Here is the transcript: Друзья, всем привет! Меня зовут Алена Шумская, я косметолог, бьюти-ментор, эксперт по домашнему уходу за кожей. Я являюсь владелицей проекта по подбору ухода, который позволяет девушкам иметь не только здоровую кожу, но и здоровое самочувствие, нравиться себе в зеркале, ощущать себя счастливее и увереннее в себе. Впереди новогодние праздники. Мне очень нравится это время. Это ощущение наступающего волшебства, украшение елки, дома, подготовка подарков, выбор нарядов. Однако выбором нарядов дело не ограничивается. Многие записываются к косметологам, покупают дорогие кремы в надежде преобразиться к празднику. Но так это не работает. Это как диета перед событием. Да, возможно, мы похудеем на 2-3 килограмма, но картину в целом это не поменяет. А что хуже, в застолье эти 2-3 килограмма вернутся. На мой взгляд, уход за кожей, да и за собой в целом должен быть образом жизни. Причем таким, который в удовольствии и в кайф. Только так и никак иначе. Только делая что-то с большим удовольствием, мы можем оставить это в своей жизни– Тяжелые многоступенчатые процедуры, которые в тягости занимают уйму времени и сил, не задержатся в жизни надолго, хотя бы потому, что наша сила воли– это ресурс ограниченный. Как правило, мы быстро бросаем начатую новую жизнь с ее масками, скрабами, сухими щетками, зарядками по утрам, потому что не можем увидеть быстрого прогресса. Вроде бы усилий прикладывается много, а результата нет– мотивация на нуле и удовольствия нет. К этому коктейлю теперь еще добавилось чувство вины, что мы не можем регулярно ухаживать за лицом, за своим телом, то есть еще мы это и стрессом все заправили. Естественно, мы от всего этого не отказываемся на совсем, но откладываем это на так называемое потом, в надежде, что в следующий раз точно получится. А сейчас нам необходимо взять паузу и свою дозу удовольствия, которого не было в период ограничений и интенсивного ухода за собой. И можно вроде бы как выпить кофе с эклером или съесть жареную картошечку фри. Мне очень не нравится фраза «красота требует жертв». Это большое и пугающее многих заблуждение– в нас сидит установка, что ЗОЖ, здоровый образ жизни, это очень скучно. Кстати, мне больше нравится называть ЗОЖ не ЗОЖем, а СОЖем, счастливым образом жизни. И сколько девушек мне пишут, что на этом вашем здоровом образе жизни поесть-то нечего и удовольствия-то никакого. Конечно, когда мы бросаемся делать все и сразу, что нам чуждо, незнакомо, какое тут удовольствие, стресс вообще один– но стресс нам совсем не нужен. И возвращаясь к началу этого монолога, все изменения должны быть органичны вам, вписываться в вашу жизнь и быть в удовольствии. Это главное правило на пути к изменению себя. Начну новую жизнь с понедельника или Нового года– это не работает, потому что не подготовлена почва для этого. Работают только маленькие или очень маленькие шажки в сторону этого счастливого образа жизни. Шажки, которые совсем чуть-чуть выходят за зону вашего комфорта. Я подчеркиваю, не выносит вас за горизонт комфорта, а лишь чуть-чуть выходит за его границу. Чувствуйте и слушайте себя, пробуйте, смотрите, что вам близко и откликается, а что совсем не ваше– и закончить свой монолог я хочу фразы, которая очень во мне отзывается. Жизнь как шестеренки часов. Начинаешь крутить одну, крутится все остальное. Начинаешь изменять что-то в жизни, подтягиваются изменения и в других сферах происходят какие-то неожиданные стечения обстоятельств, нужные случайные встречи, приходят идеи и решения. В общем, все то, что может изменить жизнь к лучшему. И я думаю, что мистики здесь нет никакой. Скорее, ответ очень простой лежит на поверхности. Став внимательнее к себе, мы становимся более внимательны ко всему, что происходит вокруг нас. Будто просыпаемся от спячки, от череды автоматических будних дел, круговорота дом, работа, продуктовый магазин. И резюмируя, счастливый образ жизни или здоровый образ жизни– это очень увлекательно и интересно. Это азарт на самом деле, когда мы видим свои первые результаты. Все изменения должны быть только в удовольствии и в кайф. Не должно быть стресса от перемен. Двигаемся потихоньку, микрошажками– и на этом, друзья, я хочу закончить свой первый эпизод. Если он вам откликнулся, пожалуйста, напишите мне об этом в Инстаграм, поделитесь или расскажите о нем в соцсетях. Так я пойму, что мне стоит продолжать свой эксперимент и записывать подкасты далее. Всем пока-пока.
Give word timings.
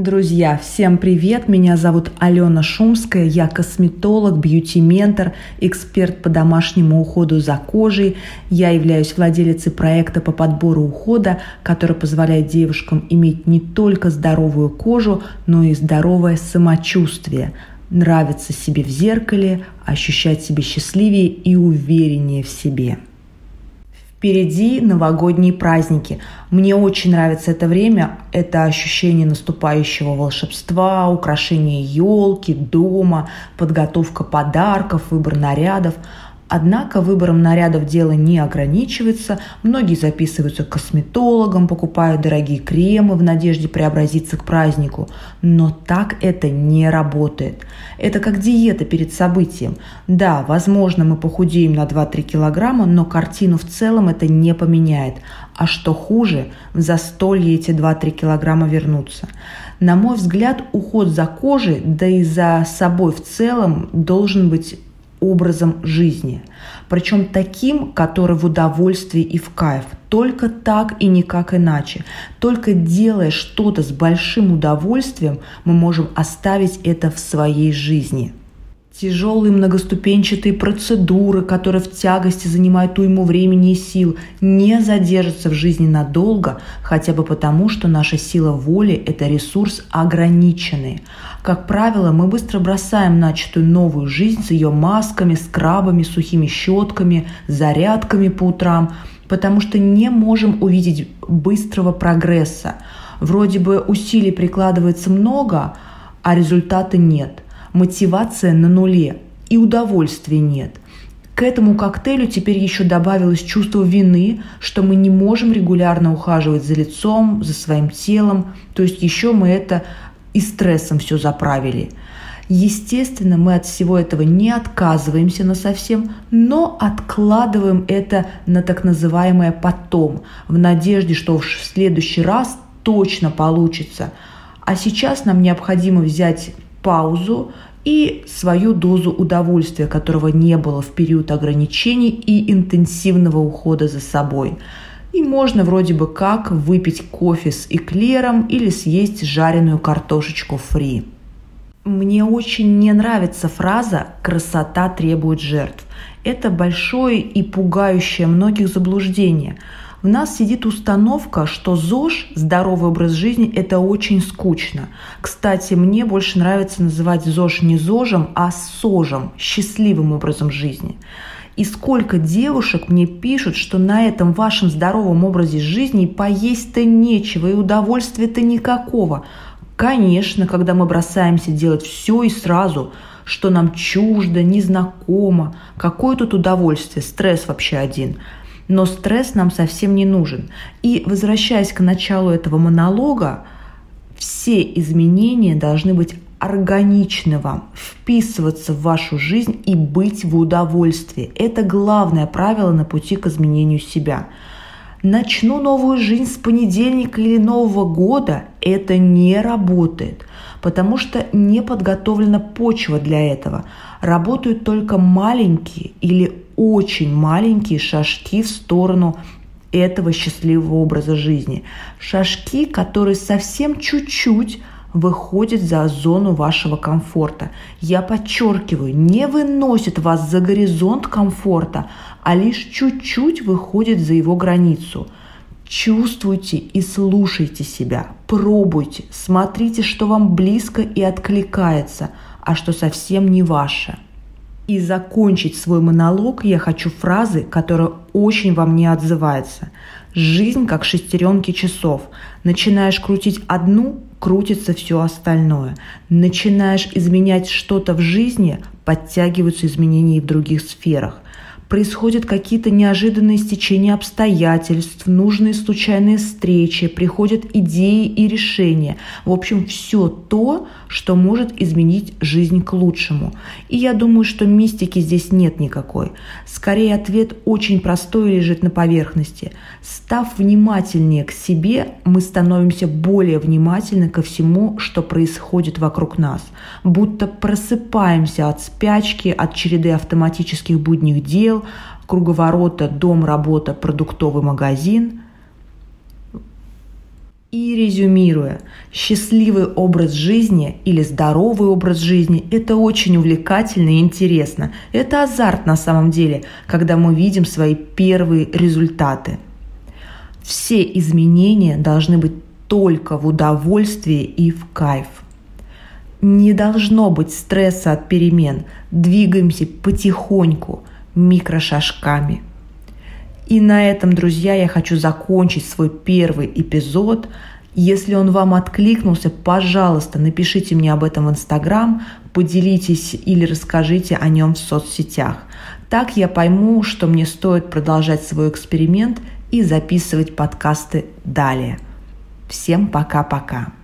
Друзья, 0.00 0.56
всем 0.56 0.96
привет! 0.96 1.48
Меня 1.48 1.76
зовут 1.76 2.12
Алена 2.20 2.62
Шумская, 2.62 3.24
я 3.24 3.48
косметолог, 3.48 4.38
бьюти-ментор, 4.38 5.32
эксперт 5.58 6.22
по 6.22 6.28
домашнему 6.28 7.00
уходу 7.00 7.40
за 7.40 7.56
кожей. 7.56 8.16
Я 8.48 8.70
являюсь 8.70 9.16
владелицей 9.16 9.72
проекта 9.72 10.20
по 10.20 10.30
подбору 10.30 10.82
ухода, 10.82 11.40
который 11.64 11.96
позволяет 11.96 12.46
девушкам 12.46 13.08
иметь 13.10 13.48
не 13.48 13.58
только 13.58 14.10
здоровую 14.10 14.70
кожу, 14.70 15.24
но 15.48 15.64
и 15.64 15.74
здоровое 15.74 16.36
самочувствие, 16.36 17.52
нравиться 17.90 18.52
себе 18.52 18.84
в 18.84 18.88
зеркале, 18.88 19.64
ощущать 19.84 20.44
себя 20.44 20.62
счастливее 20.62 21.26
и 21.26 21.56
увереннее 21.56 22.44
в 22.44 22.48
себе. 22.48 22.98
Впереди 24.18 24.80
новогодние 24.80 25.52
праздники. 25.52 26.18
Мне 26.50 26.74
очень 26.74 27.12
нравится 27.12 27.52
это 27.52 27.68
время. 27.68 28.18
Это 28.32 28.64
ощущение 28.64 29.24
наступающего 29.24 30.14
волшебства, 30.16 31.08
украшение 31.08 31.84
елки, 31.84 32.52
дома, 32.52 33.30
подготовка 33.56 34.24
подарков, 34.24 35.02
выбор 35.10 35.36
нарядов. 35.36 35.94
Однако 36.48 37.02
выбором 37.02 37.42
нарядов 37.42 37.84
дело 37.84 38.12
не 38.12 38.38
ограничивается. 38.38 39.38
Многие 39.62 39.96
записываются 39.96 40.64
к 40.64 40.70
косметологам, 40.70 41.68
покупают 41.68 42.22
дорогие 42.22 42.58
кремы 42.58 43.16
в 43.16 43.22
надежде 43.22 43.68
преобразиться 43.68 44.38
к 44.38 44.44
празднику. 44.44 45.08
Но 45.42 45.70
так 45.70 46.16
это 46.22 46.48
не 46.48 46.88
работает. 46.88 47.66
Это 47.98 48.18
как 48.18 48.40
диета 48.40 48.86
перед 48.86 49.12
событием. 49.12 49.76
Да, 50.06 50.44
возможно, 50.48 51.04
мы 51.04 51.16
похудеем 51.16 51.74
на 51.74 51.84
2-3 51.84 52.22
килограмма, 52.22 52.86
но 52.86 53.04
картину 53.04 53.58
в 53.58 53.64
целом 53.64 54.08
это 54.08 54.26
не 54.26 54.54
поменяет. 54.54 55.16
А 55.54 55.66
что 55.66 55.92
хуже, 55.92 56.48
в 56.72 56.80
застолье 56.80 57.56
эти 57.56 57.72
2-3 57.72 58.10
килограмма 58.10 58.68
вернутся. 58.68 59.28
На 59.80 59.96
мой 59.96 60.16
взгляд, 60.16 60.62
уход 60.72 61.08
за 61.08 61.26
кожей, 61.26 61.82
да 61.84 62.06
и 62.06 62.24
за 62.24 62.66
собой 62.66 63.12
в 63.12 63.22
целом 63.22 63.90
должен 63.92 64.48
быть 64.48 64.78
образом 65.20 65.76
жизни. 65.82 66.42
Причем 66.88 67.26
таким, 67.26 67.92
который 67.92 68.36
в 68.36 68.44
удовольствии 68.44 69.22
и 69.22 69.38
в 69.38 69.50
кайф. 69.50 69.84
Только 70.08 70.48
так 70.48 70.96
и 71.00 71.06
никак 71.06 71.54
иначе. 71.54 72.04
Только 72.40 72.72
делая 72.72 73.30
что-то 73.30 73.82
с 73.82 73.90
большим 73.90 74.52
удовольствием, 74.52 75.40
мы 75.64 75.74
можем 75.74 76.08
оставить 76.14 76.80
это 76.84 77.10
в 77.10 77.18
своей 77.18 77.72
жизни– 77.72 78.32
Тяжелые 79.00 79.52
многоступенчатые 79.52 80.54
процедуры, 80.54 81.42
которые 81.42 81.80
в 81.80 81.88
тягости 81.88 82.48
занимают 82.48 82.98
уйму 82.98 83.22
времени 83.22 83.70
и 83.70 83.76
сил, 83.76 84.16
не 84.40 84.80
задержатся 84.80 85.50
в 85.50 85.52
жизни 85.52 85.86
надолго, 85.86 86.60
хотя 86.82 87.12
бы 87.12 87.22
потому, 87.22 87.68
что 87.68 87.86
наша 87.86 88.18
сила 88.18 88.50
воли– 88.50 88.94
это 89.06 89.28
ресурс 89.28 89.84
ограниченный. 89.90 91.02
Как 91.44 91.68
правило, 91.68 92.10
мы 92.10 92.26
быстро 92.26 92.58
бросаем 92.58 93.20
начатую 93.20 93.66
новую 93.66 94.08
жизнь 94.08 94.42
с 94.42 94.50
ее 94.50 94.72
масками, 94.72 95.36
скрабами, 95.36 96.02
сухими 96.02 96.48
щетками, 96.48 97.28
зарядками 97.46 98.26
по 98.26 98.46
утрам, 98.46 98.94
потому 99.28 99.60
что 99.60 99.78
не 99.78 100.10
можем 100.10 100.60
увидеть 100.60 101.06
быстрого 101.20 101.92
прогресса. 101.92 102.74
Вроде 103.20 103.60
бы 103.60 103.78
усилий 103.78 104.32
прикладывается 104.32 105.08
много, 105.08 105.74
а 106.24 106.34
результата 106.34 106.98
нет– 106.98 107.44
мотивация 107.72 108.52
на 108.52 108.68
нуле 108.68 109.18
и 109.48 109.56
удовольствия 109.56 110.40
нет. 110.40 110.76
К 111.34 111.42
этому 111.42 111.76
коктейлю 111.76 112.26
теперь 112.26 112.58
еще 112.58 112.82
добавилось 112.82 113.42
чувство 113.42 113.84
вины, 113.84 114.42
что 114.58 114.82
мы 114.82 114.96
не 114.96 115.08
можем 115.08 115.52
регулярно 115.52 116.12
ухаживать 116.12 116.64
за 116.64 116.74
лицом, 116.74 117.44
за 117.44 117.54
своим 117.54 117.90
телом, 117.90 118.54
то 118.74 118.82
есть 118.82 119.02
еще 119.02 119.32
мы 119.32 119.48
это 119.48 119.84
и 120.34 120.40
стрессом 120.40 120.98
все 120.98 121.16
заправили. 121.16 121.90
Естественно, 122.48 123.36
мы 123.36 123.54
от 123.54 123.66
всего 123.66 123.98
этого 123.98 124.22
не 124.22 124.50
отказываемся 124.50 125.44
на 125.44 125.54
совсем, 125.54 126.14
но 126.30 126.76
откладываем 126.80 127.84
это 127.88 128.26
на 128.46 128.62
так 128.62 128.84
называемое 128.84 129.52
потом, 129.52 130.22
в 130.48 130.56
надежде, 130.56 131.14
что 131.14 131.38
в 131.38 131.44
следующий 131.44 132.22
раз 132.22 132.58
точно 132.82 133.30
получится. 133.30 134.12
А 134.62 134.76
сейчас 134.76 135.24
нам 135.24 135.42
необходимо 135.42 136.00
взять 136.00 136.50
паузу 136.88 137.52
и 137.84 138.24
свою 138.26 138.72
дозу 138.72 139.10
удовольствия, 139.10 139.86
которого 139.86 140.28
не 140.28 140.56
было 140.56 140.80
в 140.80 140.86
период 140.86 141.30
ограничений 141.30 142.08
и 142.08 142.50
интенсивного 142.50 143.38
ухода 143.38 143.88
за 143.88 144.00
собой. 144.00 144.56
И 145.12 145.22
можно 145.22 145.64
вроде 145.64 145.92
бы 145.92 146.06
как 146.06 146.50
выпить 146.50 147.02
кофе 147.10 147.52
с 147.52 147.66
эклером 147.68 148.46
или 148.46 148.70
съесть 148.70 149.22
жареную 149.22 149.78
картошечку 149.78 150.56
фри. 150.56 151.04
Мне 151.84 152.24
очень 152.24 152.78
не 152.78 152.94
нравится 152.94 153.48
фраза 153.48 154.06
«красота 154.22 154.88
требует 154.88 155.40
жертв». 155.40 155.84
Это 156.24 156.48
большое 156.48 157.20
и 157.20 157.42
пугающее 157.42 158.26
многих 158.26 158.68
заблуждение– 158.68 159.58
в 160.02 160.06
нас 160.06 160.36
сидит 160.36 160.64
установка, 160.64 161.46
что 161.46 161.74
ЗОЖ, 161.74 162.28
здоровый 162.36 162.90
образ 162.90 163.12
жизни, 163.12 163.52
это 163.52 163.80
очень 163.80 164.22
скучно. 164.22 164.88
Кстати, 165.20 165.74
мне 165.74 166.04
больше 166.04 166.38
нравится 166.38 166.82
называть 166.84 167.24
ЗОЖ 167.24 167.62
не 167.62 167.78
ЗОЖем, 167.78 168.30
а 168.36 168.50
СОЖем, 168.52 169.32
счастливым 169.36 170.12
образом 170.12 170.52
жизни. 170.52 170.96
И 171.56 171.64
сколько 171.64 172.18
девушек 172.18 172.88
мне 172.88 173.06
пишут, 173.06 173.56
что 173.56 173.78
на 173.78 174.04
этом 174.04 174.32
вашем 174.32 174.70
здоровом 174.70 175.24
образе 175.24 175.58
жизни 175.58 176.06
поесть-то 176.06 176.84
нечего 176.84 177.48
и 177.48 177.54
удовольствия-то 177.54 178.40
никакого. 178.40 179.24
Конечно, 179.74 180.46
когда 180.46 180.74
мы 180.74 180.86
бросаемся 180.86 181.50
делать 181.50 181.82
все 181.82 182.22
и 182.22 182.30
сразу, 182.30 182.92
что 183.24 183.50
нам 183.50 183.74
чуждо, 183.74 184.44
незнакомо, 184.44 185.56
какое 185.76 186.14
тут 186.14 186.34
удовольствие, 186.34 187.02
стресс 187.02 187.48
вообще 187.48 187.78
один– 187.78 188.18
но 188.68 188.86
стресс 188.86 189.34
нам 189.34 189.50
совсем 189.50 189.94
не 189.94 190.04
нужен. 190.04 190.50
И 190.82 191.02
возвращаясь 191.06 191.72
к 191.72 191.80
началу 191.80 192.30
этого 192.30 192.58
монолога, 192.58 193.44
все 194.16 194.62
изменения 194.62 195.54
должны 195.54 195.94
быть 195.94 196.14
органичны 196.38 197.38
вам, 197.38 197.68
вписываться 197.74 198.72
в 198.72 198.82
вашу 198.82 199.18
жизнь 199.18 199.60
и 199.64 199.74
быть 199.74 200.24
в 200.24 200.36
удовольствии. 200.36 201.32
Это 201.34 201.62
главное 201.62 202.26
правило 202.26 202.70
на 202.70 202.84
пути 202.84 203.16
к 203.16 203.26
изменению 203.26 203.80
себя. 203.80 204.28
Начну 205.02 205.60
новую 205.60 205.98
жизнь 205.98 206.26
с 206.26 206.36
понедельника 206.36 207.20
или 207.20 207.38
Нового 207.38 207.84
года– 207.92 208.44
это 208.60 208.98
не 208.98 209.40
работает, 209.40 210.26
потому 210.60 210.96
что 210.96 211.26
не 211.32 211.62
подготовлена 211.62 212.40
почва 212.40 212.98
для 212.98 213.32
этого. 213.32 213.64
Работают 214.00 214.64
только 214.64 214.98
маленькие 214.98 215.92
или 216.00 216.42
очень 216.56 217.14
маленькие 217.14 217.78
шажки 217.78 218.42
в 218.42 218.48
сторону 218.48 219.16
этого 219.70 220.12
счастливого 220.12 220.74
образа 220.74 221.14
жизни. 221.14 221.62
Шажки, 222.00 222.64
которые 222.64 223.14
совсем 223.14 223.78
чуть-чуть 223.78 224.60
выходят 224.92 225.60
за 225.62 225.86
зону 225.88 226.34
вашего 226.34 226.76
комфорта. 226.76 227.50
Я 227.80 228.02
подчеркиваю, 228.02 228.96
не 228.96 229.26
выносит 229.26 229.98
вас 229.98 230.30
за 230.30 230.40
горизонт 230.40 231.06
комфорта, 231.06 231.90
а 232.22 232.34
лишь 232.34 232.68
чуть-чуть 232.72 233.42
выходит 233.42 234.00
за 234.00 234.14
его 234.14 234.36
границу. 234.36 235.08
Чувствуйте 235.66 236.56
и 236.56 236.80
слушайте 236.80 237.62
себя, 237.62 238.08
пробуйте, 238.26 239.04
смотрите, 239.10 239.82
что 239.82 240.06
вам 240.06 240.34
близко 240.34 240.80
и 240.80 241.02
откликается, 241.02 242.10
а 242.40 242.54
что 242.54 242.72
совсем 242.72 243.28
не 243.28 243.42
ваше– 243.42 243.98
и 244.68 244.78
закончить 244.78 245.56
свой 245.56 245.80
монолог 245.80 246.44
я 246.44 246.58
хочу 246.58 246.90
фразы, 246.90 247.42
которая 247.42 247.92
очень 248.12 248.52
во 248.54 248.66
мне 248.66 248.92
отзывается. 248.92 249.70
Жизнь 250.12 250.66
как 250.66 250.84
шестеренки 250.84 251.52
часов. 251.52 252.02
Начинаешь 252.44 253.00
крутить 253.00 253.40
одну, 253.46 254.00
крутится 254.18 254.74
все 254.74 255.00
остальное. 255.00 255.74
Начинаешь 256.10 256.88
изменять 256.92 257.48
что-то 257.48 257.94
в 257.94 258.00
жизни, 258.00 258.60
подтягиваются 258.84 259.66
изменения 259.66 260.18
и 260.18 260.20
в 260.20 260.26
других 260.26 260.60
сферах 260.60 261.22
происходят 261.68 262.24
какие-то 262.24 262.70
неожиданные 262.70 263.36
стечения 263.36 263.94
обстоятельств, 263.94 265.06
нужные 265.06 265.54
случайные 265.54 266.16
встречи, 266.16 266.88
приходят 266.88 267.44
идеи 267.52 268.06
и 268.06 268.26
решения. 268.26 268.96
В 269.24 269.32
общем, 269.32 269.66
все 269.66 270.08
то, 270.08 270.66
что 270.88 271.14
может 271.14 271.60
изменить 271.60 272.14
жизнь 272.20 272.62
к 272.62 272.72
лучшему. 272.72 273.34
И 273.68 273.76
я 273.76 273.92
думаю, 273.92 274.24
что 274.24 274.46
мистики 274.46 274.98
здесь 275.00 275.30
нет 275.30 275.60
никакой. 275.60 276.12
Скорее, 276.46 276.94
ответ 276.94 277.36
очень 277.44 277.80
простой 277.80 278.36
лежит 278.36 278.62
на 278.62 278.70
поверхности. 278.70 279.52
Став 279.82 280.38
внимательнее 280.38 281.24
к 281.24 281.32
себе, 281.32 281.88
мы 282.04 282.20
становимся 282.20 282.86
более 282.86 283.38
внимательны 283.38 284.08
ко 284.08 284.22
всему, 284.22 284.78
что 284.78 285.02
происходит 285.02 285.78
вокруг 285.78 286.16
нас. 286.16 286.42
Будто 286.82 287.26
просыпаемся 287.26 288.48
от 288.48 288.62
спячки, 288.62 289.28
от 289.28 289.54
череды 289.54 289.90
автоматических 289.90 290.80
будних 290.80 291.24
дел, 291.24 291.57
круговорота 292.06 292.88
дом, 292.88 293.24
работа, 293.24 293.74
продуктовый 293.74 294.42
магазин. 294.42 295.22
И 297.50 297.74
резюмируя, 297.74 298.60
счастливый 298.92 299.66
образ 299.66 300.12
жизни 300.12 300.82
или 300.84 301.02
здоровый 301.02 301.70
образ 301.70 301.96
жизни– 301.96 302.44
это 302.50 302.76
очень 302.76 303.16
увлекательно 303.16 303.88
и 303.88 304.00
интересно. 304.00 304.72
Это 304.92 305.22
азарт 305.22 305.64
на 305.64 305.76
самом 305.76 306.10
деле, 306.10 306.44
когда 306.66 306.98
мы 306.98 307.14
видим 307.14 307.46
свои 307.46 307.74
первые 307.74 308.46
результаты. 308.52 309.38
Все 310.42 310.82
изменения 310.82 311.78
должны 311.78 312.18
быть 312.18 312.32
только 312.68 313.16
в 313.16 313.26
удовольствии 313.26 314.22
и 314.22 314.50
в 314.50 314.66
кайф. 314.72 315.06
Не 316.20 316.52
должно 316.52 317.10
быть 317.10 317.32
стресса 317.32 317.92
от 317.92 318.08
перемен. 318.08 318.64
Двигаемся 318.90 319.66
потихоньку, 319.66 320.82
микрошажками– 321.14 322.42
и 323.48 323.62
на 323.62 323.90
этом, 323.90 324.12
друзья, 324.12 324.54
я 324.54 324.68
хочу 324.68 324.96
закончить 324.96 325.64
свой 325.64 325.88
первый 325.88 326.52
эпизод. 326.54 327.28
Если 327.74 328.14
он 328.14 328.30
вам 328.30 328.52
откликнулся, 328.52 329.30
пожалуйста, 329.30 330.18
напишите 330.18 330.74
мне 330.74 330.92
об 330.92 331.02
этом 331.02 331.26
в 331.26 331.30
Инстаграм, 331.30 332.02
поделитесь 332.34 333.14
или 333.14 333.46
расскажите 333.46 334.16
о 334.16 334.28
нем 334.28 334.54
в 334.54 334.58
соцсетях. 334.58 335.38
Так 335.88 336.16
я 336.18 336.28
пойму, 336.28 336.82
что 336.82 337.06
мне 337.06 337.24
стоит 337.24 337.70
продолжать 337.70 338.22
свой 338.22 338.50
эксперимент 338.50 339.18
и 339.50 339.62
записывать 339.62 340.36
подкасты 340.36 341.06
далее. 341.24 341.78
Всем 342.50 342.88
пока-пока. 342.88 343.77